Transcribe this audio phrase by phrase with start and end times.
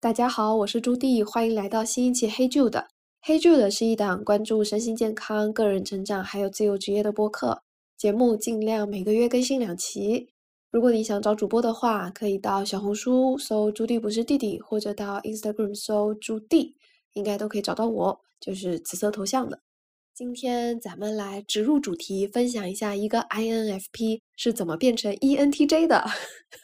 [0.00, 2.70] 大家好，我是朱棣，欢迎来到新一期《黑 Jude》。
[3.20, 7.64] 《黑 Jude》是一档关注身心健康、个人成长还有自由职业的播客，
[7.96, 10.28] 节目尽量每个月更新两期。
[10.70, 16.72] 如果你想找主播的话，可以到小红书搜“朱棣不是弟弟”，或者到 Instagram 搜“朱棣”，
[17.14, 19.58] 应该都可以找到我，就是紫色头像的。
[20.14, 26.04] 今天咱们来直入主题，分享一下一个 INFP 是怎么变成 ENTJ 的。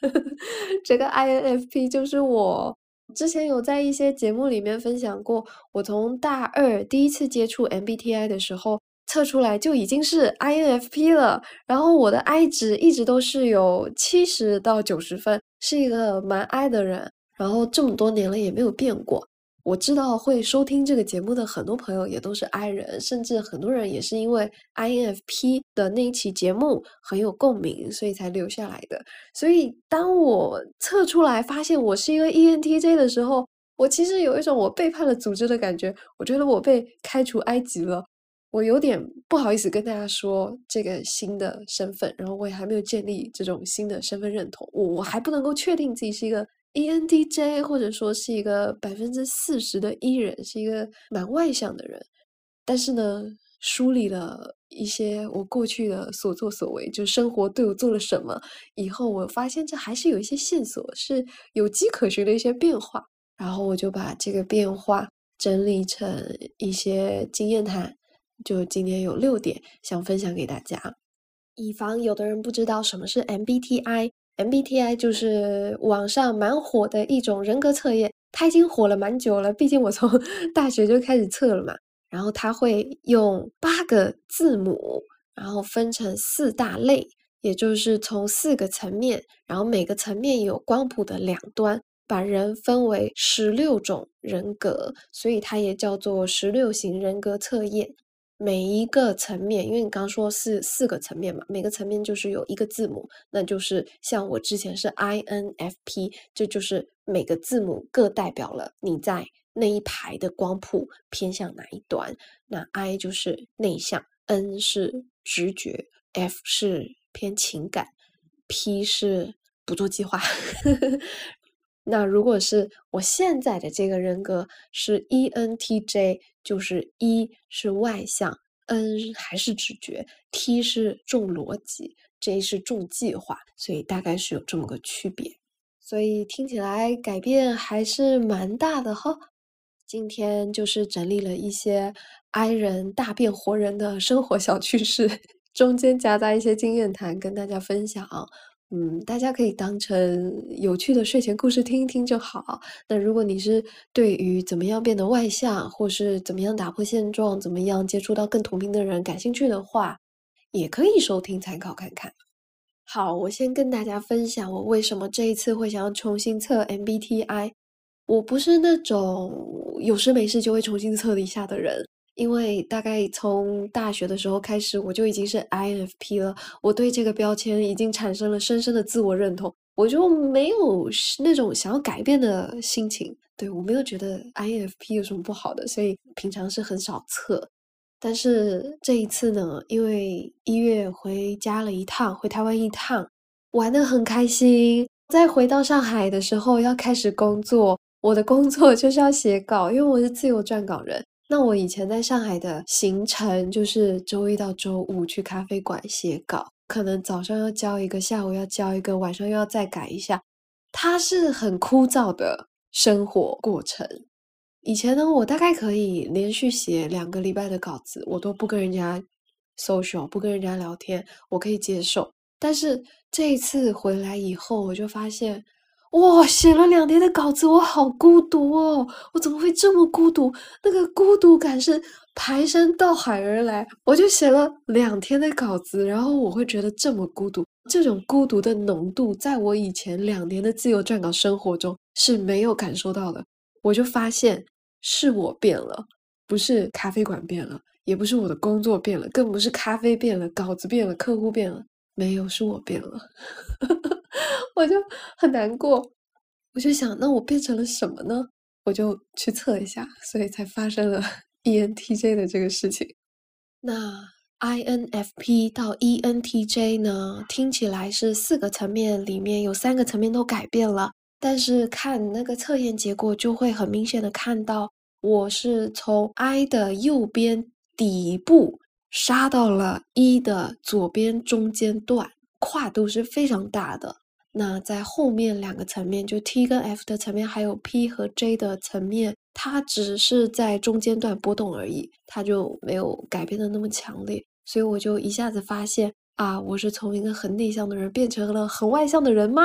[0.85, 2.79] 这个 INFP 就是我。
[3.15, 19.27] 之前有在一些节目里面分享过，我从大二第一次接触 MBTI 的时候测出来就已经是 INFP 了，然后我的 I 值一直都是有七十到九十分，是一个蛮 I 的人，然后这么多年了也没有变过。
[19.65, 29.03] 我知道会收听这个节目的很多朋友也都是 I 人，甚至很多人也是因为 INFP 的那一期节目很有共鸣，所以才留下来的。
[29.33, 35.95] 所以当我测出来发现我是一个 ENTJ 的时候，我其实有一种我背叛了组织的感觉。
[36.19, 38.05] 我觉得我被开除埃及了，
[38.51, 46.47] 我有点不好意思跟大家说这个新的身份，然后我也还没有建立这种新的身份认同，我我还不能够确定自己是一个。
[46.75, 52.05] ENTJ 或者说是一个百分之四十的 E 人，是一个蛮外向的人，
[52.65, 53.23] 但是呢，
[53.61, 58.41] 梳理了一些我过去的所作所为，就生活对我做了什么，
[58.75, 63.05] 以后我发现这还是有一些线索是有迹可循的一些变化，
[63.37, 65.09] 然后我就把这个变化
[65.39, 66.27] 整理成
[66.59, 67.95] 一些经验谈，
[68.45, 70.97] 就今天有六点想分享给大家，
[71.55, 74.11] 以防有的人不知道什么是 MBTI。
[74.37, 79.53] MBTI 就是网上蛮火的一种人格测验，它已经火了蛮久了。
[79.53, 80.11] 毕竟我从
[80.55, 81.75] 大学就开始测了嘛。
[82.11, 85.03] 然后它会用八个字母，
[85.35, 87.09] 然后分成四大类，
[87.41, 97.89] 也就是从四个层面，然后每个层面有光谱的两端，把人分为十六种人格，所以它也叫做十六型人格测验。
[98.37, 112.17] 每一个层面，因为你刚说是四个层面嘛，每个层面就是有一个字母，那就是像我之前是 INFP，这就是每个字母各代表了你在那一排的光谱偏向哪一端。
[112.47, 117.87] 那 I 就是内向，N 是直觉，F 是偏情感
[118.49, 120.21] ，P 是不做计划。
[121.85, 135.39] 那如果是我现在的这个人格是 ENTJ，就是一是外向，N 还是直觉，T 是重逻辑，J 是重计划，所以大概是有这么个区别。
[135.79, 139.19] 所以听起来改变还是蛮大的哈。
[139.87, 141.93] 今天就是整理了一些
[142.31, 145.21] I 人大变活人的生活小趣事，
[145.53, 148.09] 中间夹杂一些经验谈跟大家分享。
[148.77, 152.61] 嗯，大家可以当成有趣的睡前故事听一听就好。
[152.89, 159.97] 那如果你是对于怎么样变得外向，或是怎么样打破现状，怎么样接触到更同频的人感兴趣的话，
[160.51, 162.13] 也可以收听参考看看。
[162.85, 167.53] 好，我先跟大家分享我为什么这一次会想要重新测 MBTI。
[168.07, 171.87] 我不是那种有事没事就会重新测一下的人。
[172.15, 180.89] 因为大概从大学的时候开始，我就已经是 INFP 了，我对这个标签已经产生了深深的自我认同，我就没有
[181.19, 183.17] 那种想要改变的心情。
[183.37, 187.49] 对我没有觉得 INFP 有什么不好的，所以平常是很少测。
[187.99, 193.09] 但是这一次呢，因为一月回家了一趟，回台湾一趟，
[193.53, 194.87] 玩的很开心。
[195.09, 201.05] 再回到上海的时候，要开始工作，我的工作 就是要写稿，因为我是自由撰稿人。
[201.27, 210.23] 那我以前在上海的行程就是周一到周五去咖啡馆写稿，可能早上要交一个，下午要交一个，晚上又要再改一下，
[210.71, 213.89] 它是很枯燥的生活过程。
[214.61, 219.03] 以前呢，我大概可以连续写两个礼拜的稿子，我都不跟人家
[219.59, 222.13] social，不跟人家聊天，我可以接受。
[222.39, 225.43] 但是这一次回来以后，我就发现。
[225.95, 228.85] 哇，写了两天的稿子，我好孤独哦！
[229.13, 230.33] 我怎么会这么孤独？
[230.63, 231.81] 那个孤独感是
[232.17, 233.65] 排山倒海而来。
[233.85, 237.45] 我就写了两天的稿子，然后我会觉得这么孤独。
[237.71, 243.25] 这种孤独的浓度，在我以前两年的自由撰稿生活中是没有感受到的。
[243.63, 244.45] 我就发现
[244.83, 245.87] 是我变了，
[246.27, 251.63] 不是咖啡馆变了，也不是我的工作变了，更不是咖啡变了，稿子变了，客户变了，
[251.95, 252.99] 没有，是我变了。
[254.55, 254.77] 我就
[255.17, 255.93] 很难过，
[256.55, 258.29] 我就想，那我变成了什么呢？
[258.65, 261.03] 我就去测一下，所以才发生了
[261.45, 262.95] ENTJ 的这个事情。
[263.61, 264.09] 那
[264.41, 267.25] INFP 到 ENTJ 呢？
[267.29, 274.71] 听起来是四个层面里面有三个层面都改变了，但是看那个测验结果，就会很明显的看到，
[275.01, 277.45] 我是从 I 的右边
[277.77, 278.61] 底部
[278.91, 283.97] 杀到了 E 的左边中间段，跨度是非常大的。
[284.37, 294.21] 那在后面两个层面，就 T 跟 F 的层面，还有 P 和 J 的层面，它只是在中间段波动而已，它就没有改变的那么强烈。
[294.45, 299.43] 所以我就一下子发现啊，我是从一个很内向的人变成了很外向的人吗？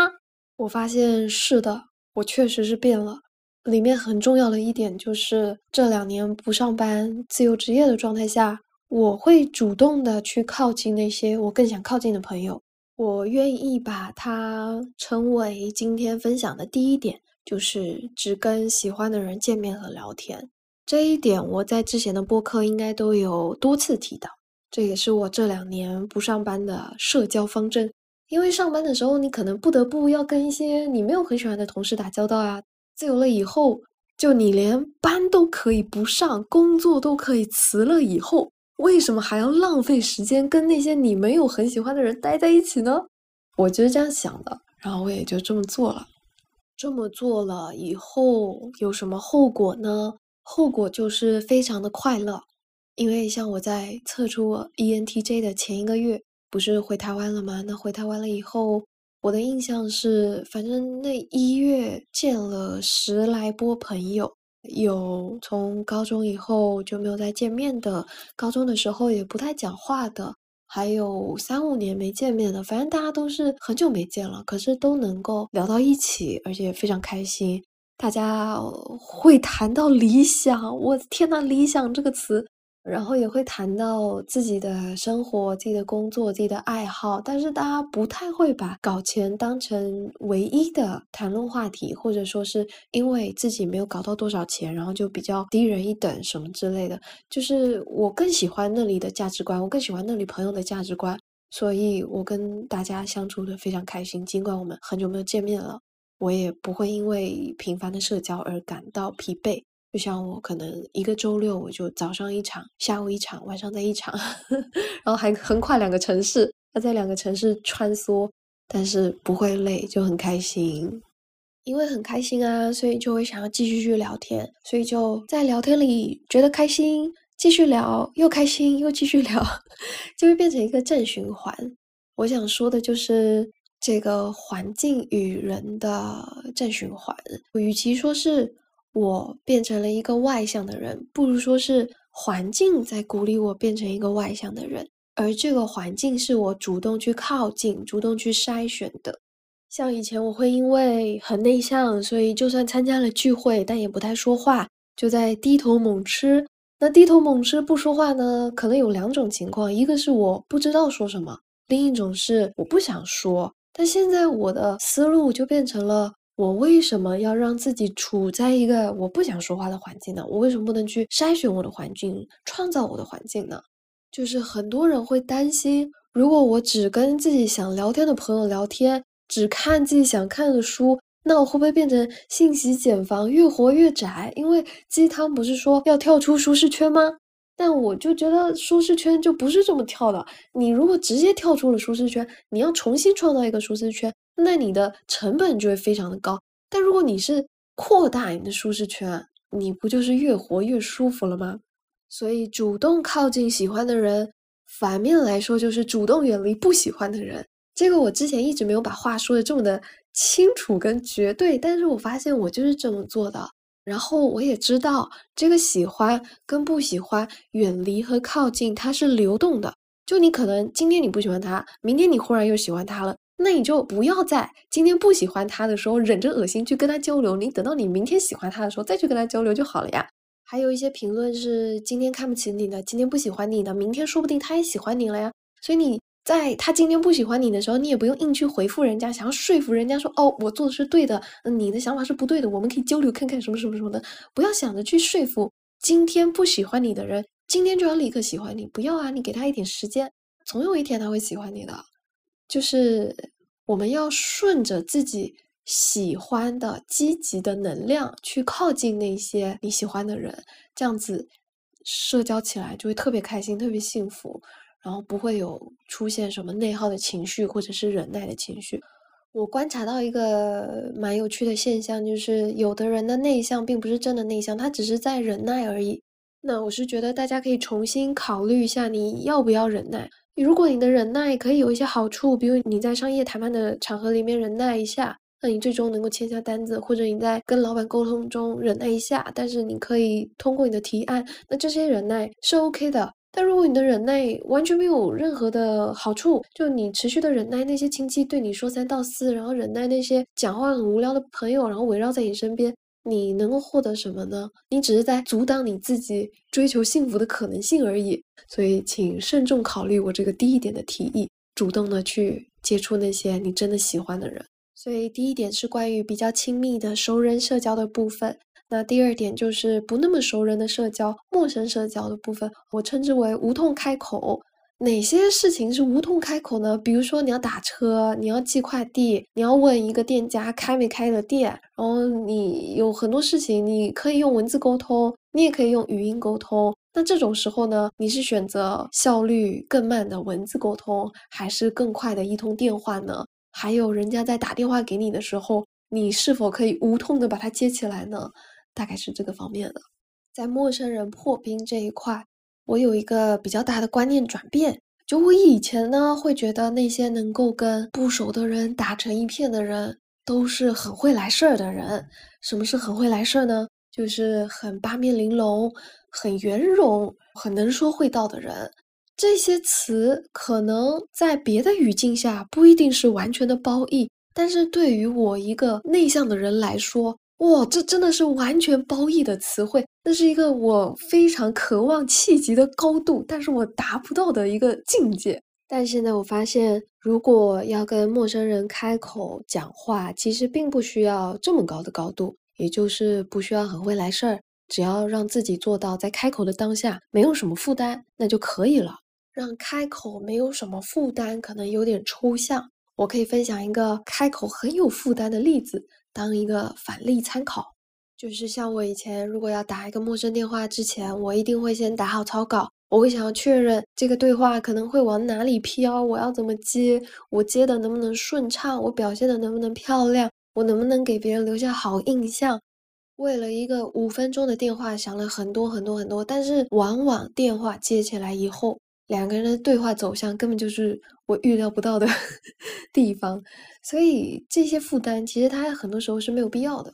[0.58, 1.84] 我发现是的，
[2.16, 3.20] 我确实是变了。
[3.66, 12.60] 里面很重要的一点就是这两年不上班、自由职业的状态下，我会主动的去靠近那些我更想靠近的朋友。
[13.00, 20.50] 我愿意把它称为今天分享的第一点，就是只跟喜欢的人见面和聊天。
[20.86, 24.30] 这一点我在之前的播客应该都有多次提到，
[24.70, 27.90] 这也是我这两年不上班的社交方针。
[28.28, 32.62] 因为上班的时候，你可能不得不要跟一些你没有很喜欢的同事打交道啊。
[32.98, 33.80] 自由了以后，
[34.18, 38.52] 就你连班都可以不上，工作都可以辞了以后。
[38.80, 43.02] 为什么还要浪费时间跟那些你没有很喜欢的人待在一起呢？
[43.58, 46.08] 我就是这样想的，然后我也就这么做了。
[46.78, 50.14] 这么做了以后有什么后果呢？
[50.44, 52.42] 后果就是非常的快乐，
[52.96, 57.62] 因为像我在测出 ENTJ 的前一个月，不是回台湾了吗？
[57.68, 58.86] 那回台湾了以后，
[59.22, 64.34] 我的印象是，反正那一月见了十来波朋友。
[64.64, 70.36] 有从高中以后就没有再见面的，高中的时候也不太讲话的，
[70.68, 77.64] 还有三五年没见面的，反正大家都是很久没见了，可是都能够聊到一起，而且非常开心。
[77.98, 78.56] 大家
[79.00, 82.46] 会谈到理想，我的天呐，理想这个词。
[82.90, 97.00] 然后也会谈到自己的生活、自己的工作、自己的爱好，但是大家不太会把搞钱当成唯一的谈论话题，或者说是因为自己没有搞到多少钱，然后就比较低人一等什么之类的。
[97.30, 101.18] 就是我更喜欢那里的价值观，我更喜欢那里朋友的价值观，
[101.52, 104.26] 所以我跟大家相处的非常开心。
[104.26, 105.80] 尽管我们很久没有见面了，
[106.18, 109.64] 我也不会因为频繁的社交而感到疲惫。
[109.92, 114.14] 就像我可能一个周六，我就早上一场，下午一场，晚上再一场，
[115.04, 118.30] 然后还横跨两个城市，要在两个城市穿梭，
[118.68, 121.02] 但是不会累，就很开心。
[121.64, 129.44] 因为很开心啊，所以就会想要继续去聊天，所以就在聊天里觉得开心，继续聊，又开心又继续聊，
[130.16, 131.52] 就会变成一个正循环。
[132.16, 137.18] 我想说的就是这个环境与人的正循环，
[137.54, 138.56] 与其说是。
[138.94, 149.20] 我变成了一个外向的人，不如说是环境在鼓励我变成一个外向的人，而这个环境是我主动去靠近、主动去筛选的。
[149.70, 156.46] 像以前我会因为很内向，所以就算参加了聚会，但也不太说话，就在低头猛吃。
[156.80, 161.38] 那低头猛吃不说话呢，可能有两种情况：一个是我不知道说什么，
[161.68, 163.54] 另一种是我不想说。
[163.72, 166.14] 但现在我的思路就变成了。
[166.40, 170.26] 我为什么要让自己处在一个我不想说话的环境呢？
[170.30, 173.62] 我为什么不能去筛选我的环境，创造我的环境呢？
[174.10, 184.32] 就是很多人会担心，如果我只跟自己想聊天的朋友聊天，只看自己想看的书，那我会不会变成信息茧房，越活越窄？
[184.38, 187.18] 因为鸡汤不是说要跳出舒适圈吗？
[187.60, 190.26] 但我就觉得舒适圈就不是这么跳的。
[190.54, 194.14] 你如果直接跳出了舒适圈，你要重新创造一个舒适圈。
[194.38, 201.60] 那你的成本就会非常的高，但如果你是扩大你的舒适圈，你不就是越活越舒服了吗？
[202.08, 204.32] 所以主动靠近喜欢的人，
[204.66, 207.46] 反面来说就是主动远离不喜欢的人。
[207.76, 209.82] 这个我之前一直没有把话说的这么的
[210.14, 213.46] 清楚跟绝对，但是我发现我就是这么做的。
[213.90, 219.74] 然后我也知道这个喜欢跟不喜欢、远离和靠近，它是流动的。
[220.06, 223.16] 就你可能今天你不喜欢他，明天你忽然又喜欢他了。
[223.38, 230.08] 那你就不要在今天不喜欢他的时候忍着恶心去跟他交流，你等到你明天喜欢他的时候再去跟他交流就好了呀。
[230.44, 235.32] 还有一些评论是今天看不起你的，今天不喜欢你的，明天说不定他也喜欢你了呀。
[235.62, 244.00] 所以你在他今天不喜欢你的时候，你也不用硬去回复人家，想要说服人家说哦，我做的是对的，你的想法是不对的，我们可以交流看看什么什么什么的。
[244.36, 250.12] 不要想着去说服今天不喜欢你的人，今天就要立刻喜欢你，不要啊，你给他一点时间，
[250.46, 251.74] 总有一天他会喜欢你的。
[252.48, 253.16] 就是
[253.66, 255.34] 我们要顺着自己
[255.66, 260.44] 喜欢的积极的能量去靠近那些你喜欢的人，
[260.76, 261.28] 这样子
[261.84, 264.40] 社交起来就会特别开心、特别幸福，
[264.84, 268.80] 然后不会有出现什么内耗的情绪或者是忍耐的情绪。
[269.32, 276.02] 我观察到一个蛮有趣的现象，就是有的人的内向并不是真的内向，他只是在忍耐而已。
[276.42, 280.10] 那我是觉得大家可以重新考虑一下，你要不要忍耐？
[280.36, 293.14] 如果你的忍耐可以有一些好处，比如你在商业谈判的场合里面忍耐一下，那你最终能够签下单子，或者你在跟老板沟通中忍耐一下，但是你可以通过你的提案，那这些忍耐是 OK 的。
[293.32, 304.50] 但如果你的忍耐完全没有任何的好处，就你持续的忍耐那些亲戚对你说三道四，然后忍耐那些讲话很无聊的朋友，然后围绕在你身边，你能够获得什么呢？
[304.70, 308.22] 你只是在阻挡你自己追求幸福的可能性而已。
[308.48, 314.44] 所以，请慎重考虑我这个第一点的提议，主动的去接触那些你真的喜欢的人。
[314.76, 318.38] 所以，第一点是关于比较亲密的熟人社交的部分。
[318.70, 324.40] 那第二点就是不那么熟人的社交，陌生社交的部分，我称之为无痛开口。
[324.82, 326.78] 哪些事情是无痛开口呢？
[326.78, 336.74] 比如说你要打车，你要寄快递，你要问一个店家开没开的店，然后你有很多事情，你可以用文字沟通，你也可以用语音沟通。
[336.94, 343.26] 那这种时候呢，你是选择效率更慢的文字沟通，还是更快的一通电话呢？
[343.52, 348.30] 还有人家在打电话给你的时候，你是否可以无痛的把它接起来呢？
[348.74, 349.82] 大概是这个方面的，
[350.34, 352.26] 在陌生人破冰这一块，
[352.66, 354.80] 我有一个比较大的观念转变。
[355.06, 362.06] 就我以前呢，会觉得那些能够跟不熟的人打成一片的人，都是很会来事儿的人。
[362.42, 363.68] 什么是很会来事儿呢？
[363.92, 365.70] 就是很八面玲珑、
[366.12, 368.72] 很圆融、很能说会道的人。
[369.18, 385.42] 这些词可能在别的语境下不一定是完全的褒义，但是对于我一个内向的人来说，哇，这真的是完全褒义的词汇，那是一个我非常渴望企及的高度，但是我达不到的一个境界。
[385.66, 398.96] 但现在我发现，如果要跟陌生人开口讲话，其实并不需要这么高的高度，也就是不需要很会来事儿，只要让自己做到在开口的当下没有什么负担，那就可以了。
[399.32, 402.70] 让开口没有什么负担，可能有点抽象。
[402.98, 405.86] 我可以分享一个开口很有负担的例子。
[406.20, 407.74] 当一个反例参考，
[408.18, 422.60] 就是像我以前如果要打一个陌生电话之前，我一定会先打好草稿，我会想要确认这个对话可能会往哪里飘，我要怎么接，我接的能不能顺畅，我表现的能不能漂亮，我能不能给别人留下好印象。
[423.16, 428.78] 为了一个五分钟的电话，想了很多很多很多，但是往往电话接起来以后，
[429.10, 432.08] 两个人的对话走向根本就是我预料不到的
[432.94, 433.44] 地方。
[433.84, 436.94] 所以这些负担其实他很多时候是没有必要的。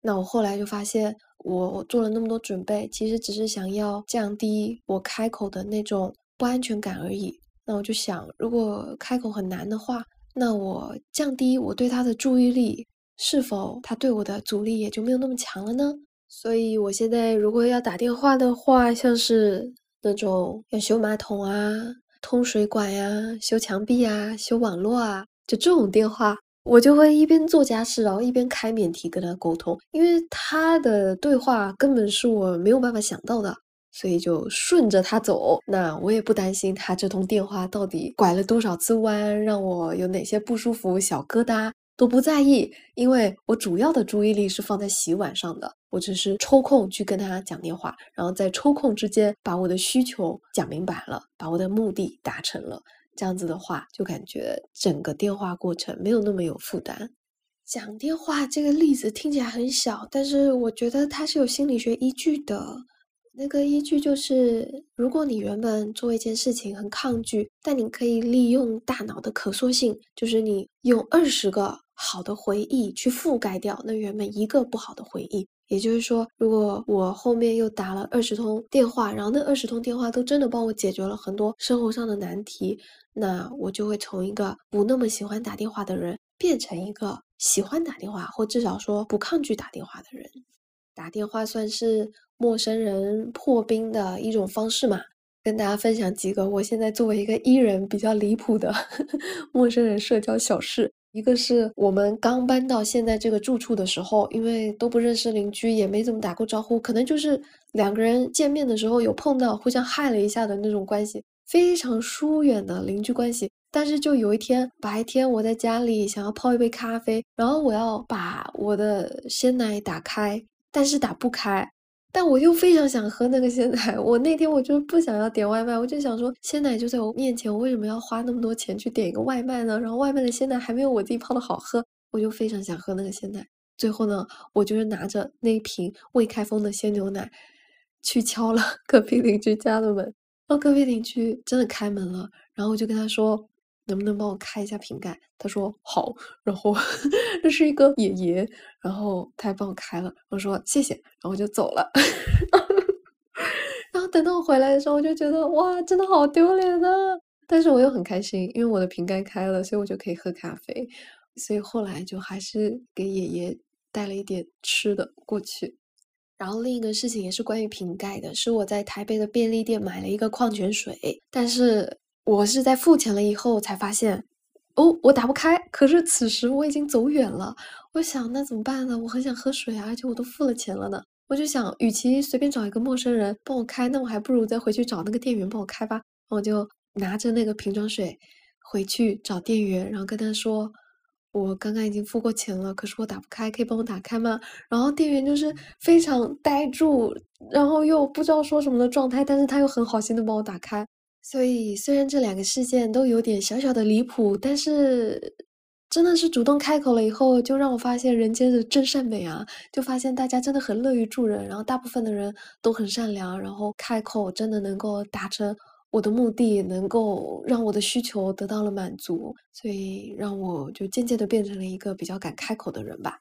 [0.00, 7.38] 那我后来就发现，我做了那么多准备，其实只是想要降低我开口的那种不安全感而已。
[7.66, 12.86] 那我就想，如果开口很难的话，那我降低我对他的注意力，
[13.16, 15.92] 是否他对我的阻力也就没有那么强了呢？
[16.28, 21.72] 所以我现在如果要打电话的话，像是那种要修马桶啊、
[22.20, 25.24] 通水管呀、修墙壁啊、修网络啊。
[25.46, 33.54] 就这种电话，我就会一边做家事，然后一边开免提跟他沟通，因为他的对话根本是我没有办法想到的，
[33.90, 35.58] 所以就顺着他走。
[35.66, 45.77] 那我也不担心他这通电话到底拐了多少次弯，让我有哪些不舒服、小疙瘩都不在意，因为我主要的注意力是放在洗碗上的。
[45.90, 52.82] 我只是抽空去跟他讲电话，然后在抽空之间把我的需求讲明白了，把我的目的达成了。
[53.16, 57.10] 这样子的话，就感觉整个电话过程没有那么有负担。
[57.66, 62.76] 讲电话这个例子听起来很小，但是我觉得它是有心理学依据的。
[63.32, 75.46] 那个依据就是，如果你原本做一件事情很抗拒，但你可以利用大脑的可塑性，就是你用二十个好的回忆去覆盖掉那原本一个不好的回忆。
[75.68, 82.78] 也就是说，如果我后面又打了二十通电话，然后那二十通电话都真的帮我解决了很多生活上的难题，
[83.12, 90.28] 那我就会从一个不那么喜欢打电话的人，变成一个喜欢打电话，或至少说不抗拒打电话的人。
[90.94, 95.00] 打电话算是陌生人破冰的一种方式嘛？
[95.44, 98.74] 跟大家分享几个我现在作为一个 E 人比较离谱的
[99.52, 100.92] 陌生人社交小事。
[101.12, 107.40] 一个是我们刚搬到现在这个住处的时候，因为都不认识邻居，也没怎么打过招呼，可能就是
[107.72, 113.50] 两个人见面的时候有碰到，互相嗨了一下的那种关系，非常疏远的邻居关系。
[113.70, 121.68] 但是就有一天白天，我在家里想要泡一杯咖啡，然后我要把我的鲜奶打开，但是打不开。
[122.18, 123.96] 但我又非常想喝那个鲜奶。
[123.96, 129.78] 我那天我就不想要点外卖，我就想说鲜奶就在我面前，我为什么要花那么多钱去点一个外卖呢？
[129.78, 133.46] 然后外卖的鲜奶还没有我自己泡的好喝，我就非常想喝那个鲜奶。
[133.76, 137.30] 最后呢，我就是拿着那瓶未开封的鲜牛奶，
[138.02, 140.04] 去敲了隔壁邻居家的门。
[140.04, 140.12] 然
[140.48, 143.48] 后隔壁邻居真的开门了，然后我就跟他说。
[143.88, 145.18] 能不能帮我开一下瓶盖？
[145.36, 146.14] 他说好，
[146.44, 146.76] 然后
[147.42, 148.48] 那是一个爷爷，
[148.80, 151.90] 然后他还帮我开了，我说谢谢，然后我就走了。
[153.92, 156.90] 然后等到我回来的时候，我就觉得哇，真的好丢脸啊！
[157.46, 160.88] 但是我又很开心，因为我的瓶盖开了，所以我就可以喝咖啡。
[161.36, 163.58] 所以后来就还是给爷爷
[163.90, 165.76] 带了一点吃的过去。
[166.36, 171.98] 然后另一个事情也是关于瓶盖的，是我在台北的便利店买了一个矿泉水，但是。
[172.28, 174.22] 我是在付钱了以后才发现，
[174.74, 175.56] 哦，我打不开。
[175.70, 177.56] 可是此时我已经走远了。
[177.94, 178.98] 我想，那怎么办呢？
[178.98, 181.02] 我很想喝水啊，而且我都付了钱了呢。
[181.28, 186.02] 我就想，与其随便找一个陌生人帮我开，那我还不如再回去找那个店员帮我开吧。
[186.28, 188.18] 我就拿着那个瓶装水
[188.60, 190.70] 回去找店员，然后跟他说，
[191.32, 194.38] 我刚刚已经付过钱了，可是我打不开，可以帮我打开吗？
[194.68, 197.14] 然后店员就是非常呆住，
[197.50, 200.86] 然后又不知道说什么的状态，但是他又很好心的帮我打开。
[201.30, 205.34] 所以，虽然这两个事件都有点小小的离谱，但是
[205.90, 209.44] 真的是主动开口了以后，就让我发现人间的真善美啊！
[209.70, 215.54] 就发现大家真的很乐于助人，然后大部分的人都很善良，然后开口真的能够达成
[215.90, 223.20] 我的目的，能够让我的需求得到了满足，所以让我就渐渐的变成了一个比较敢开口的人吧。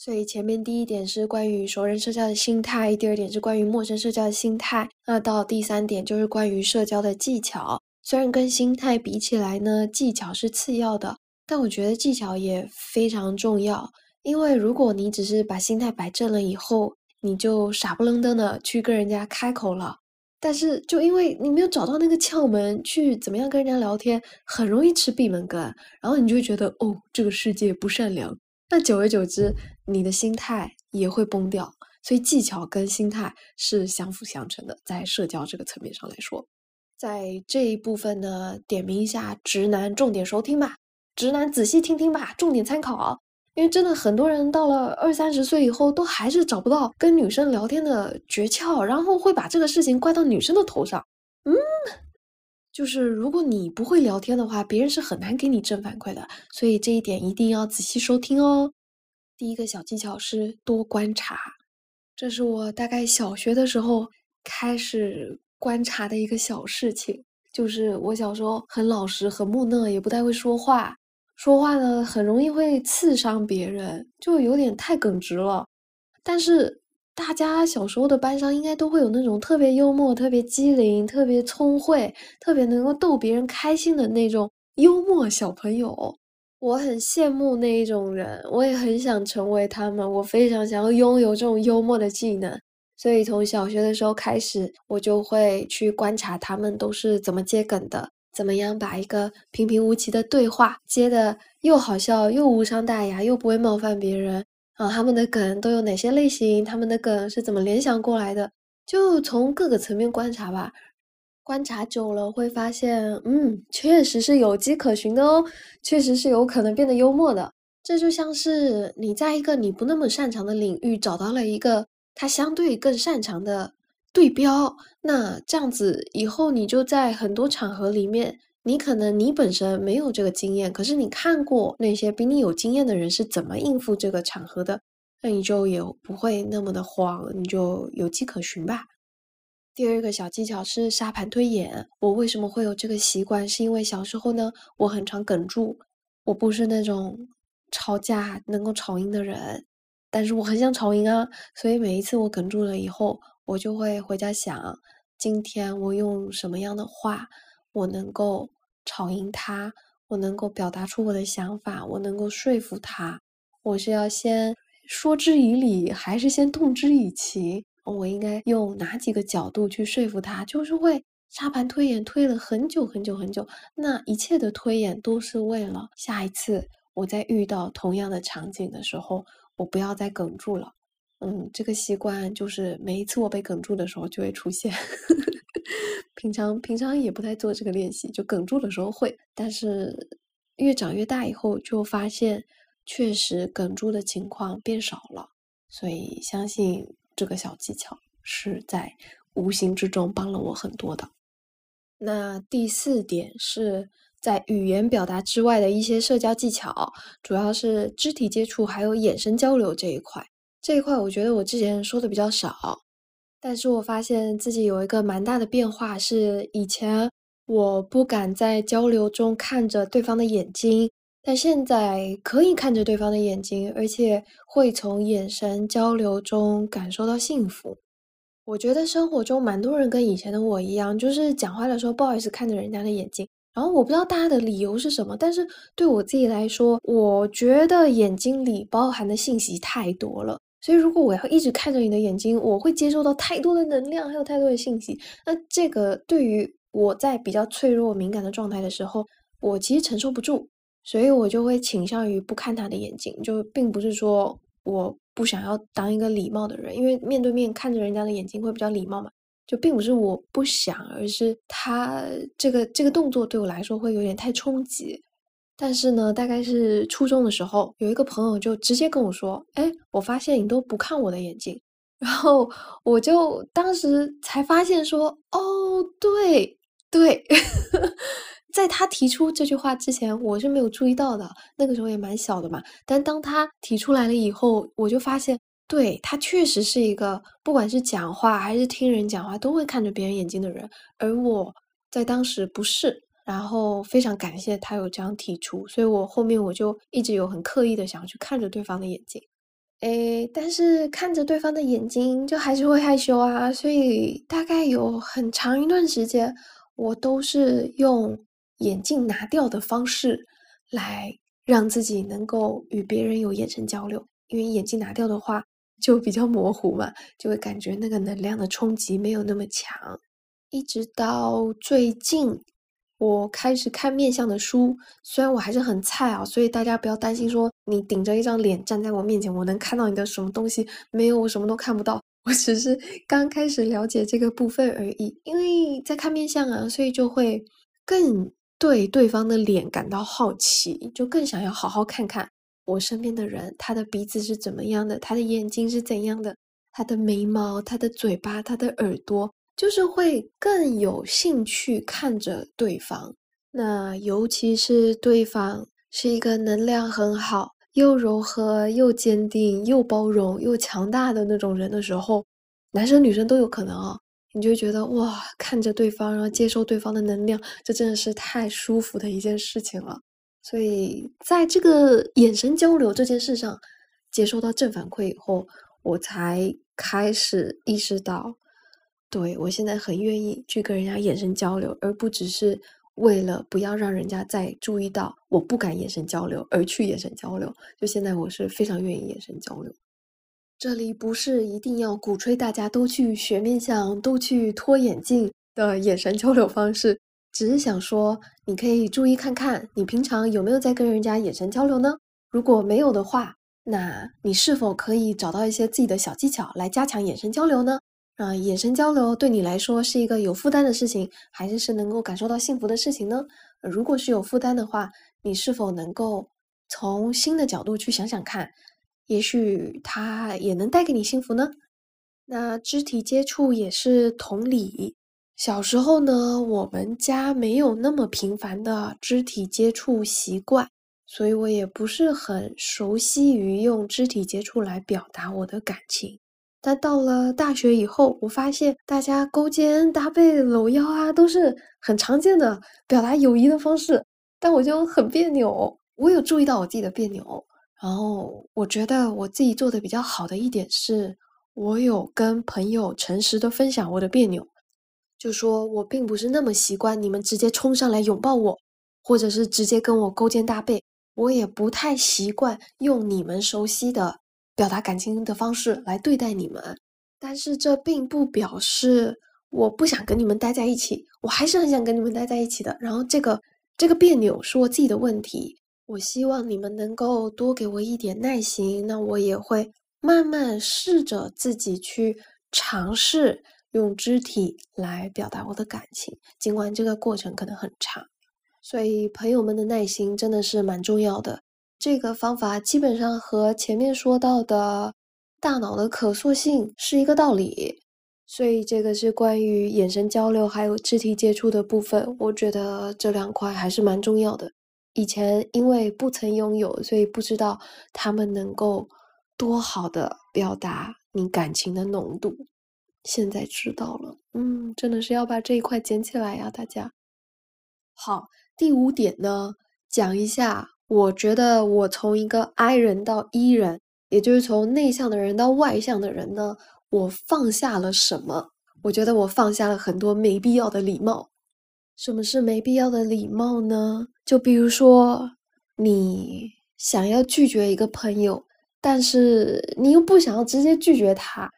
[0.00, 7.82] 所以前面第一点是关于熟人社交的心态，第二点是关于陌生社交的心态，那到第三点就是关于社交的技巧。
[8.00, 13.90] 虽然跟心态比起来呢，技巧是次要的，但我觉得技巧也非常重要。
[14.22, 19.96] 因为如果你只是把心态摆正了以后，你就傻不愣登的去跟人家开口了，
[20.38, 25.60] 但是就因为你没有找到那个窍门去怎么样跟人家聊天，很容易吃闭门羹，
[26.00, 28.38] 然后你就会觉得哦，这个世界不善良。
[28.70, 29.54] 那久而久之，
[29.86, 31.72] 你的心态也会崩掉。
[32.02, 36.46] 所以技巧跟心态是相辅相成的，在社交这个层面上来说，
[36.96, 40.76] 在这一部分呢，点名一下直男，重点收听吧，
[41.16, 43.20] 直男仔细听听吧，重点参考。
[43.54, 51.04] 因为真的很多人到了二三十岁以后，都还是找不到跟女生聊天的诀窍，然后会把这个事情怪到女生的头上。
[51.44, 51.54] 嗯。
[52.78, 58.72] 就是如果你不会聊天的话，别人是很难给你正反馈的，所以这一点一定要仔细收听哦。
[59.36, 61.36] 第一个小技巧是多观察，
[62.14, 64.06] 这是我大概小学的时候
[64.44, 67.24] 开始观察的一个小事情。
[67.52, 70.94] 就是我小时候很老实、很木讷，也不太会说话，
[71.34, 75.66] 说话呢很容易会刺伤别人，就有点太耿直了。
[76.22, 76.80] 但是。
[77.18, 86.16] 大家小时候的班上应该都会有那种特别幽默、特别机灵、特别聪慧、特别能够逗别人开心的那种幽默小朋友。
[86.60, 90.08] 我很羡慕那一种人，我也很想成为他们。
[90.08, 92.56] 我非常想要拥有这种幽默的技能，
[92.96, 104.44] 所以从小学的时候开始，我就会去观察他们都是怎么接梗的，怎么样把一个平平无奇的对话接的又好笑又无伤大雅，又不会冒犯别人。
[104.78, 106.64] 啊，他们的梗都有哪些类型？
[106.64, 108.52] 他们的梗是怎么联想过来的？
[108.86, 110.72] 就从各个层面观察吧。
[111.42, 115.44] 观察久了会发现，嗯，确实是有迹可循的哦，
[115.82, 117.52] 确实是有可能变得幽默的。
[117.82, 123.72] 这就像是你在一个你不那么擅长的领域找到了一个他相对更擅长的
[124.12, 128.38] 对标，那这样子以后你就在很多场合里面。
[128.68, 134.82] 你可能你本身没有这个经验，可是你看过那些比你有经验的人是怎么应付这个场合的，
[135.22, 138.84] 那你就也不会那么的慌，你就有迹可循吧。
[139.74, 141.88] 第二个小技巧是沙盘推演。
[142.00, 143.48] 我为什么会有这个习惯？
[143.48, 145.78] 是因为小时候呢，我很常哽住，
[146.24, 147.26] 我不是那种
[147.70, 149.64] 吵架能够吵赢的人，
[150.10, 154.78] 但是我很想吵赢啊，所以每一次我哽住了以后，我就会回家想，
[155.16, 157.28] 今天我用什么样的话，
[157.72, 158.50] 我能够。
[158.88, 159.70] 吵赢他，
[160.08, 163.20] 我能够表达出我的想法，我能够说服他。
[163.62, 167.62] 我是要先说之以理，还是先动之以情？
[167.84, 170.42] 我应该用哪几个角度去说服他？
[170.46, 173.46] 就是会沙盘推演，推了很久很久很久。
[173.74, 180.72] 那一切的推演都是为了下一次我在遇到同样的场景的时候，我不要再哽住了。
[181.20, 184.72] 嗯，这个习惯就是每一次我被哽住的时候就会出现。
[186.14, 190.08] 平常平常也不太做这个练习，就哽住的时候会，但是
[190.56, 192.44] 越长越大以后就发现，
[192.84, 195.30] 确实哽住的情况变少了，
[195.68, 197.98] 所以相信这个小技巧。
[198.30, 198.92] 是在
[199.32, 201.08] 无形之中帮了我很多的。
[201.96, 203.88] 那第四点是
[204.20, 210.22] 在语言表达之外的一些社交技巧，主要是肢体接触还有眼神交流这一块。
[210.60, 212.82] 这一块我觉得我之前说的比较少，
[213.40, 217.10] 但是我发现自己有一个蛮大的变化，是以前
[217.46, 220.90] 我不敢在交流中看着对方的眼睛，
[221.22, 227.76] 但现在可以看着对方的眼睛，而且会从眼神交流中感受到幸福。
[228.44, 233.28] 我觉得生活中蛮多人跟以前的我一样，就是讲话的时候不好意思看着人家的眼睛。
[233.54, 240.38] 然后我不知道大家的理由是什么，但是对我自己来说，我觉得眼睛里包含的信息太多了。
[240.68, 245.00] 所以如果我要一直看着你的眼睛，我会接受到太多的能量，还有太多的信息。
[245.24, 249.02] 那这个对于我在比较脆弱、敏感的状态的时候，
[249.40, 250.46] 我其实承受不住，
[250.84, 253.18] 所以我就会倾向于不看他的眼睛。
[253.22, 254.94] 就并不是说我。
[255.14, 259.10] 不想要当一个礼貌的人，因为面对面看着人家的眼睛会比较礼貌嘛。
[259.48, 265.02] 就并不是我不想，而是他这个这个动作对我来说会有点太冲击。
[265.60, 271.60] 但是呢，大概是初中的时候，有一个朋友就直接跟我说：“哎，我发现你都不看我的眼睛。”
[271.98, 272.48] 然后
[272.84, 276.56] 我就当时才发现说：“哦，对
[276.92, 277.24] 对。”
[278.54, 281.28] 在他提出这句话之前，我是没有注意到的。
[281.56, 282.62] 那个时候也蛮小的嘛。
[282.86, 290.68] 但当他提出来了以后，我就发现，对他确实是一个不管是讲话还是听人讲话都会看着别人眼睛的人。
[290.98, 291.52] 而我
[291.90, 299.20] 在当时不是，然后非常感谢他有这样提出，所以我后面我就一直有很刻意的想要去看着对方的眼睛。
[299.80, 306.34] 诶，但是看着对方的眼睛就还是会害羞啊，所以大概有很长一段时间，
[306.76, 308.18] 我都是用。
[308.58, 310.26] 眼镜拿掉的方式，
[310.72, 314.04] 来让自己能够与别人有眼神交流。
[314.26, 315.44] 因为眼镜拿掉的话，
[315.80, 319.78] 就比较模糊嘛，就会感觉那个能量的冲击没有那么强。
[320.50, 322.40] 一直到最近，
[322.98, 330.66] 我开始看面相的书，虽然我还是很菜啊，所以大家不要担心说你顶着一张脸站在我面前，我能看到你的什么东西？
[330.90, 335.18] 没有，我什么都看不到，我只是刚开始了解这个部分而已。
[335.24, 337.44] 因为在看面相啊，所以就会
[337.86, 338.30] 更。
[338.60, 342.28] 对对方的脸感到好奇，就更想要好好看看
[342.64, 346.34] 我身边的人，他的鼻子是怎么样的，他的眼睛是怎样的，
[346.72, 353.12] 他的眉毛、他的嘴巴、他的耳朵，就是会更有兴趣看着对方。
[353.50, 362.24] 那尤其是对方是一个能量很好、又柔和、又坚定、又包容、又强大的那种人的时候，
[362.70, 363.98] 男生女生都有可能啊。
[364.32, 369.98] 你就觉得哇，看着对方，然后接受对方的能量，这真的是太舒服的一件事情了。
[370.42, 373.58] 所以，在这个眼神交流这件事上，
[374.12, 375.48] 接收到正反馈以后，
[375.82, 378.36] 我才开始意识到，
[379.10, 382.60] 对我现在很愿意去跟人家眼神交流，而不只是
[382.96, 387.54] 为了不要让人家再注意到我不敢眼神交流而去眼神交流。
[387.80, 389.72] 就现在，我是非常愿意眼神交流。
[390.58, 397.00] 这里不是一定要鼓吹大家都去学面相、都去脱眼镜的眼神交流方式，
[397.32, 401.96] 只是想说，你可以注意看看，你平常有没有在跟人家眼神交流呢？
[402.30, 407.78] 如果没有的话，那你是否可以找到一些自己的小技巧来加强眼神交流呢？
[408.18, 413.24] 啊，眼神交流对你来说是一个有负担的事情，还是是能够感受到幸福的事情呢？
[413.60, 414.90] 如果是有负担的话，
[415.22, 416.28] 你是否能够
[416.68, 418.50] 从新的角度去想想看？
[419.06, 421.48] 也许它也能带给你幸福呢。
[422.24, 424.96] 那肢体接触也是同理。
[425.36, 430.68] 小时候呢，我们家没有那么频繁的肢体接触习惯，
[431.06, 436.18] 所以我也不是很熟悉于用肢体接触来表达我的感情。
[436.68, 444.04] 但到了大学以后，我发现大家勾肩搭背、搂腰啊，都是很常见的表达友谊的方式。
[444.38, 447.24] 但我就很别扭，我有注意到我自己的别扭。
[447.80, 451.16] 然后我觉得我自己做的比较好的一点是，
[451.54, 454.46] 我有跟朋友诚实的分享我的别扭，
[455.18, 458.58] 就说我并不是那么习惯你们直接冲上来拥抱我，
[459.02, 460.82] 或者是直接跟我勾肩搭背，
[461.14, 464.20] 我也不太习惯用你们熟悉的
[464.58, 466.76] 表达感情的方式来对待你们。
[467.20, 469.14] 但是这并不表示
[469.50, 472.76] 我不想跟你们待在一起，我还是很想跟你们待在一起的。
[472.80, 473.40] 然后这个
[473.76, 475.56] 这个别扭是我自己的问题。
[475.86, 482.18] 我希望你们能够多给我一点耐心，那我也会慢慢试着自己去
[482.50, 488.04] 尝试用肢体来表达我的感情，尽管这个过程可能很长。
[488.60, 491.42] 所以朋友们的耐心真的是蛮重要的。
[491.78, 494.94] 这个方法基本上和前面说到的
[495.40, 497.80] 大脑的可塑性是一个道理。
[498.30, 504.52] 所以这个是关于眼神交流还有肢体接触的部分，我觉得这两块还是蛮重要的。
[504.92, 507.58] 以前因为不曾拥有，所以不知道
[507.92, 508.86] 他们能够
[509.38, 512.36] 多好的表达你感情的浓度。
[513.04, 516.92] 现在知道了，嗯，真的是要把这一块捡起来呀，大家。
[517.94, 518.26] 好，
[518.58, 519.54] 第五点呢，
[519.88, 526.56] 讲一下，我觉得我从一个 I 人到 E 人，也就是从内向的人到外向的人呢，
[526.88, 528.48] 我放下了什么？
[528.84, 531.28] 我觉得我放下了很多没必要的礼貌。
[531.96, 534.06] 什么是没必要的礼貌呢？
[534.24, 535.32] 就比如说，
[535.76, 536.48] 你
[536.78, 538.44] 想要拒绝一个朋友，
[538.80, 541.50] 但是你又不想要直接拒绝他，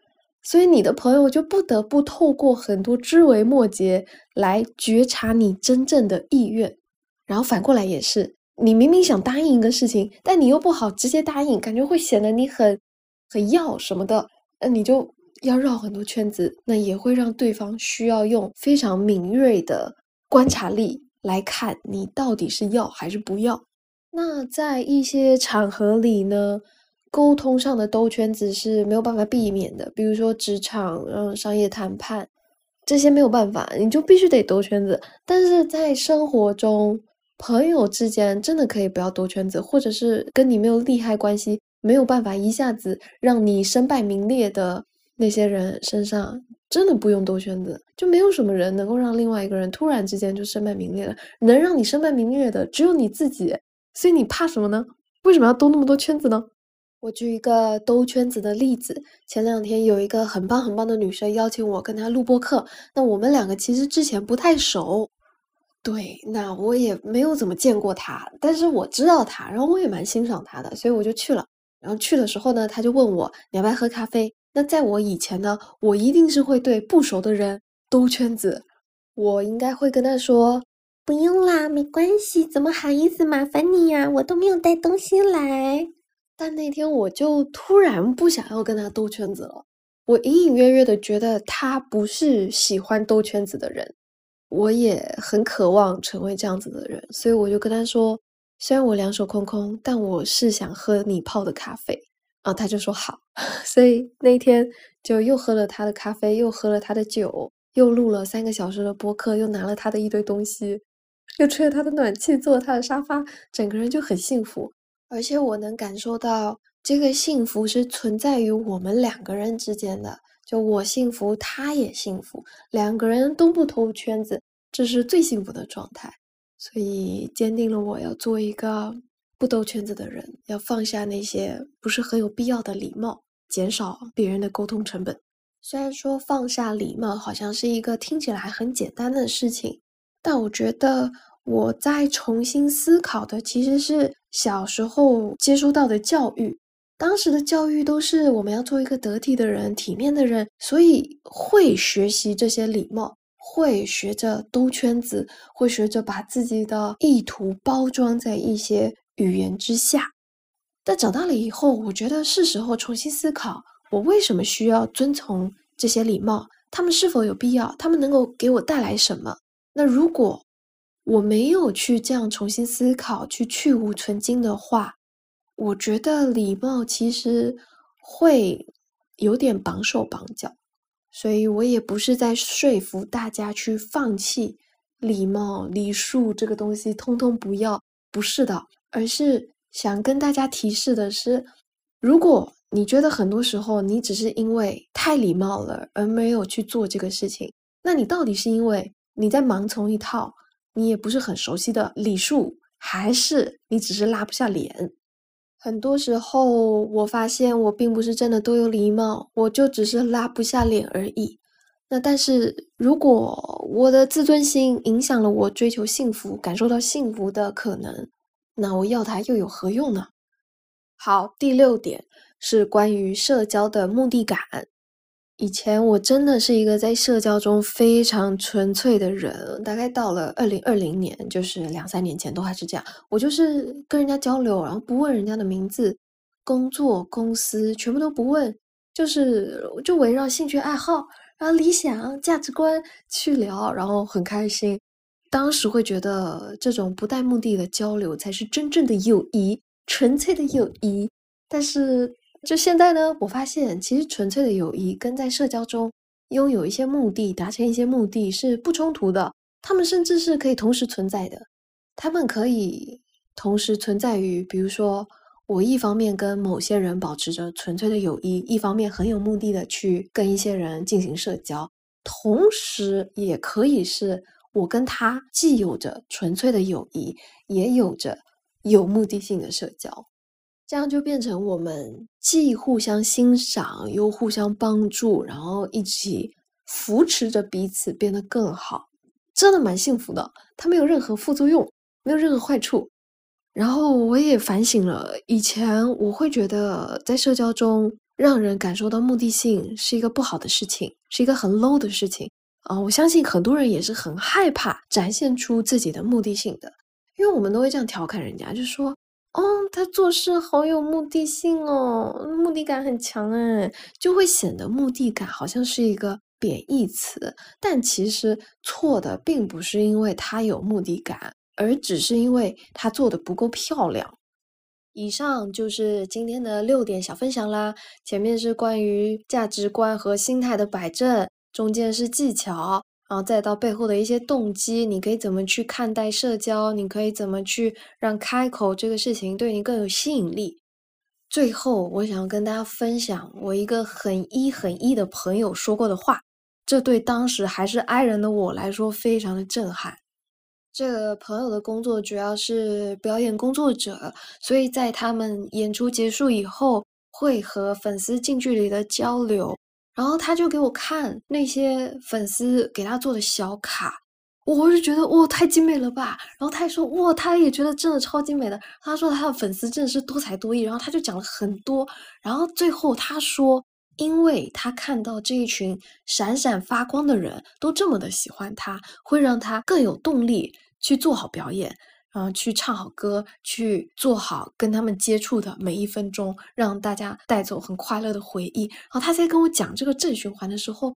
[0.42, 6.78] 所以你的朋友就不得不透过很多枝微末节来觉察你真正的意愿。
[7.26, 12.78] 然后反过来也是，你明明想答应一个事情，但你又不好直接答应，感觉会显得你很
[13.30, 14.26] 很要什么的，
[14.60, 15.08] 那你就
[15.42, 19.94] 要绕很多圈子，那也会让对方需要用非常敏锐的。
[20.28, 23.60] 观察力来看，你到底是要还是不要？
[24.12, 26.60] 那在一些场合里呢，
[27.10, 32.28] 沟通上的兜圈子是没有办法避免的，比如说职场、嗯商业谈判
[32.86, 35.00] 这些没有办法，你就必须得兜圈子。
[35.26, 37.00] 但是在生活中，
[37.40, 44.84] 朋友之间真的可以不要兜圈子，或者是跟你没有利害关系，没有办法一下子让你身败名裂的
[45.16, 46.40] 那些人身上。
[46.68, 51.16] 真的不用兜圈子，就没有什么人能够让另外一个人突然之间就身败名裂了。
[51.40, 53.52] 能让你身败名裂的只有你自己，
[53.94, 54.84] 所以你怕什么呢？
[55.24, 56.44] 为什么要兜那么多圈子呢？
[57.00, 59.02] 我举一个兜圈子的例子。
[59.26, 65.10] 前两天有一个很棒很棒的女生邀请我跟她录播课，那我们两个其实之前不太熟，
[65.82, 71.46] 对，那我也没有怎么见过他，但是我知道他，然后我也蛮欣赏他的，所以我就去了。
[71.80, 74.30] 然后去的时候呢，他就问我你要不要喝咖啡。
[74.52, 78.62] 那在我以前呢，我一定是会对不熟的人兜圈子，
[79.14, 80.62] 我应该会跟他说
[81.06, 84.10] ：“不用啦，没关系，怎么好意思麻烦你呀？
[84.10, 85.88] 我都没有带东西来。”
[86.36, 89.64] 但那天我就突然不想要跟他兜圈子了，
[90.04, 93.94] 我隐隐约约的觉得他不是喜欢兜圈子的人，
[94.50, 98.20] 我也很渴望成为这样子的人，所以我就跟他说
[98.60, 101.98] ：“虽然我两手空空，但我是想喝你泡的咖啡。”
[102.42, 103.18] 啊，他就说好，
[103.64, 104.66] 所以那天
[105.02, 110.80] 就又喝了他的咖啡，又喝了他的酒，又录了三个小时的播客，又拿了他的一堆东西，
[111.38, 114.72] 又吹了他的暖气，坐了他的沙发，整个人就很幸福。
[115.10, 120.18] 而且我能感受到这个幸福是存在于我们两个人之间的，
[120.50, 126.12] 就我幸福，他也幸福，两个人都不兜圈子，这是最幸福的状态。
[126.58, 128.96] 所以坚定了我要做一个。
[129.38, 135.18] 不兜圈子的人要放下那些不是很有必要的礼貌，减少别人的沟通成本。
[135.62, 139.80] 虽然说放下礼貌好像是一个听起来很简单的事情，
[140.20, 141.10] 但我觉得
[141.44, 146.58] 我在重新思考的其实是小时候接收到的教育。
[147.00, 158.94] 当时的教育都是我们要做一个得体的人、体面的人，所以会学习这些礼貌，会学着兜圈子，会学着把自己的意图包装在一些。
[159.16, 160.02] 语言之下，
[160.82, 166.46] 但长大了以后，我觉得是时候重新思考，我为什么需要遵从这些礼貌？
[166.70, 167.74] 他们是否有必要？
[167.78, 169.36] 他们能够给我带来什么？
[169.74, 170.42] 那如果
[171.04, 174.94] 我没有去这样重新思考，去去无存精的话，
[175.60, 177.54] 我觉得礼貌其实
[178.00, 178.66] 会
[179.16, 180.56] 有点绑手绑脚。
[181.12, 184.56] 所以我也不是在说服大家去放弃
[184.98, 187.82] 礼貌礼数这个东西，通通不要。
[188.10, 188.64] 不是的。
[188.90, 191.44] 而是想跟大家提示的是，
[192.00, 200.34] 如果你觉得很多时候你只是因为太礼貌了而没有去做这个事情，那你到底是因为你在盲从一套
[200.72, 204.92] 你也不是很熟悉的礼数，还是你只是拉不下脸？
[205.62, 211.38] 很多时候我发现我并不是真的多有礼貌，我就只是拉不下脸而已。
[211.90, 218.08] 那但是如果我的自尊心影响了我追求幸福、感受到幸福的可能。
[218.54, 220.08] 那我要它又有何用呢？
[220.96, 222.04] 好，第六点
[222.38, 224.38] 是关于社交的目的感。
[225.40, 232.84] 以前我真的是一个在社交中非常纯粹的人，大概到了二零二零年，就是两三年前都还是这样。
[233.08, 235.96] 我就是跟人家交流，然后不问人家的名字、
[236.44, 238.54] 工作、公司，全部都不问，
[238.92, 241.06] 就是就围绕兴趣爱好、
[241.38, 244.78] 然后理想、价值观去聊，然后很开心。
[245.30, 251.08] 当时会觉得这种不带目的的交流才是真正的友谊，纯粹的友谊。
[251.48, 252.14] 但是
[252.46, 255.92] 就现在呢，我发现其实纯粹的友谊跟在社交中
[256.30, 259.32] 拥有一些目的，达成一些目的是不冲突的。
[259.62, 261.38] 他们甚至是可以同时存在的。
[261.96, 263.00] 他们可以
[263.36, 265.06] 同时存在于，比如说，
[265.44, 271.70] 我一方面跟某些人保持着纯粹的友谊，一方面很有目的的去跟一些人进行社交，
[272.02, 277.14] 同时也可以是我跟他既有着纯粹的友谊，
[277.48, 278.18] 也有着
[278.62, 280.06] 有目的性的社交。
[280.70, 286.30] 这样就变成我们既互相欣赏，又互相帮助，然后一起
[286.64, 288.84] 扶持着彼此变得更好，
[289.34, 290.30] 真的蛮幸福的。
[290.56, 291.68] 它没有任何副作用，
[292.04, 292.88] 没有任何坏处。
[293.52, 302.30] 然后我也反省了，以前我会觉得在社交中让人感受到目的性是一个不好的事情，是一个很 low 的事情
[302.60, 302.78] 啊。
[302.78, 306.72] 我相信很多人也是很害怕展现出自己的目的性的，
[307.18, 308.94] 因为我们都会这样调侃人家，就说。
[309.32, 317.34] 哦，他做事好有目的性哦，目的感很强哎，就会显得目的感好像是一个贬义词。
[317.60, 324.12] 但其实错的并不是因为他有目的感，而只是因为他做的不够漂亮。
[324.92, 327.72] 以上就是今天的六点小分享啦，
[328.04, 332.82] 前面是关于价值观和心态的摆正，中间是技巧。
[333.10, 336.72] 然后再到背后的一些动机，你可以怎么去看待社交？
[336.72, 340.60] 你可以怎么去让开口这个事情对你更有吸引力？
[341.28, 346.20] 最后，我想要跟大家分享我一个很一很一的朋友说过的话，
[346.64, 349.96] 这对当时还是 I 人的我来说非常的震撼。
[350.72, 359.56] 这个朋友的工作主要是表演工作者，所以在他们演出结束以后，会和粉丝近距离的交流。
[359.94, 363.92] 然后他就给我看那些粉丝给他做的小卡，
[364.46, 366.16] 我就觉得哇，太精美了吧！
[366.38, 368.58] 然后他还说哇，他也觉得真的超精美的。
[368.80, 371.86] 他说他的粉丝真的是多才多艺，然后他就讲了很多。
[372.22, 373.64] 然后最后他说，
[373.96, 381.76] 因为他看到这一群闪闪发光的人都这么的喜欢他，会让他更有动力去做好表演。
[382.12, 388.68] 然后去唱好歌，去做好跟他们接触的每一分钟，让大家带走很快乐的回忆。
[388.68, 390.94] 然后他在跟我讲这个正循环的时候，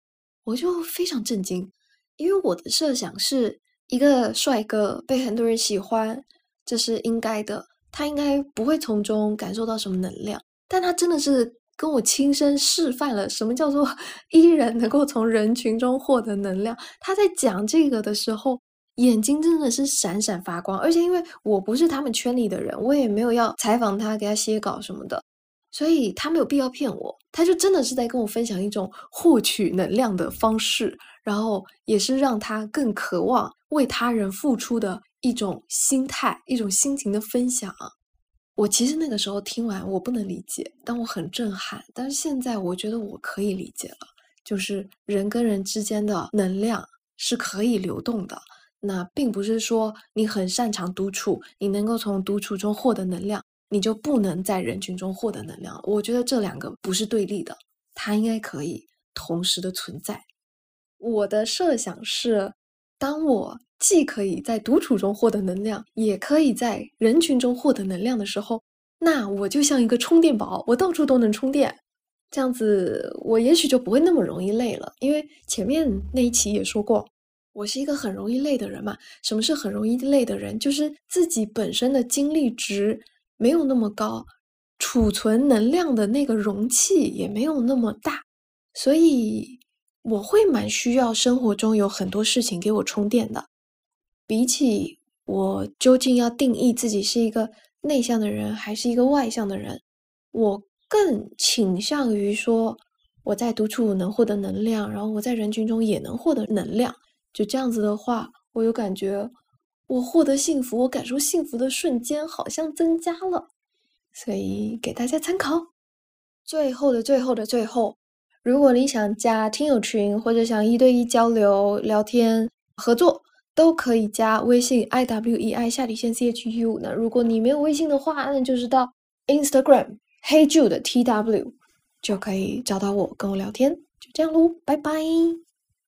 [0.45, 1.69] 我就非常震惊，
[2.15, 6.23] 因为我的设想是一个帅哥被很多人喜欢，
[6.65, 10.41] 这是应该的，他应该不会从中感受到什么能量。
[10.69, 13.85] 但他真的是跟我亲身示范了什么叫做
[14.31, 16.77] 依然能够从人群中获得能量。
[17.01, 18.61] 他在讲这个的时候。
[19.01, 25.23] 眼睛真的是闪闪发光，而且因为我不是他们圈里的人，我也没有要采访他，给他写稿什么的，
[25.71, 27.17] 所以他没有必要骗我。
[27.31, 37.73] 他就真的是在跟我分享一种获取能量的方式，然后也是让他更渴望为他人付出的一种心态、一种心情的分享。
[38.55, 41.83] 我其实那个时候听完，我不能理解，但我很震撼。
[41.93, 44.07] 但是现在我觉得我可以理解了，
[44.43, 46.85] 就是人跟人之间的能量
[47.15, 48.39] 是可以流动的。
[48.81, 55.79] 那并不是说你很擅长独处，你能够从独处中获得能量，你就不能在人群中获得能量。
[55.83, 57.55] 我觉得这两个不是对立的，
[57.93, 60.19] 它应该可以同时的存在。
[60.97, 62.51] 我的设想是，
[62.97, 68.61] 当我既可以在独处中获得能量，也可以在人群中获得能量的时候，
[68.99, 71.75] 那我就像一个充电宝，我到处都能充电。
[72.31, 74.93] 这样子，我也许就不会那么容易累了。
[74.99, 77.07] 因为前面那一期也说过。
[77.53, 78.97] 我是一个很容易累的人嘛？
[79.21, 80.57] 什么是很容易累的人？
[80.57, 82.99] 就是自己本身的精力值
[83.37, 84.25] 没有那么高，
[84.79, 88.21] 储存能量的那个容器也没有那么大，
[88.73, 89.59] 所以
[90.01, 93.45] 我会蛮需要生活中有很多事情给我充电的。
[94.25, 97.49] 比起我究竟要定义自己是一个
[97.81, 99.81] 内向的人还是一个外向的人，
[100.31, 102.77] 我更倾向于说
[103.23, 106.95] 我在独处能获得能量，然后我在人群中也能获得能量。
[107.33, 109.29] 就这样子的话，我有感觉，
[109.87, 113.49] 我获得幸福，我感受幸福的瞬间好像增加了，
[114.13, 115.67] 所以给大家参考。
[116.43, 117.97] 最后的最后的最后，
[118.43, 123.21] 如果你想加听友群或者想一对一交流、聊天、合作，
[123.53, 126.79] 都可以加微信 i w e i 下底线 c h u。
[126.81, 128.91] 那如果你没有微信的话，那就是到
[129.27, 131.53] Instagram 黑 Jude t w
[132.01, 133.75] 就可以找到我，跟我聊天。
[133.99, 135.50] 就这样喽，拜拜。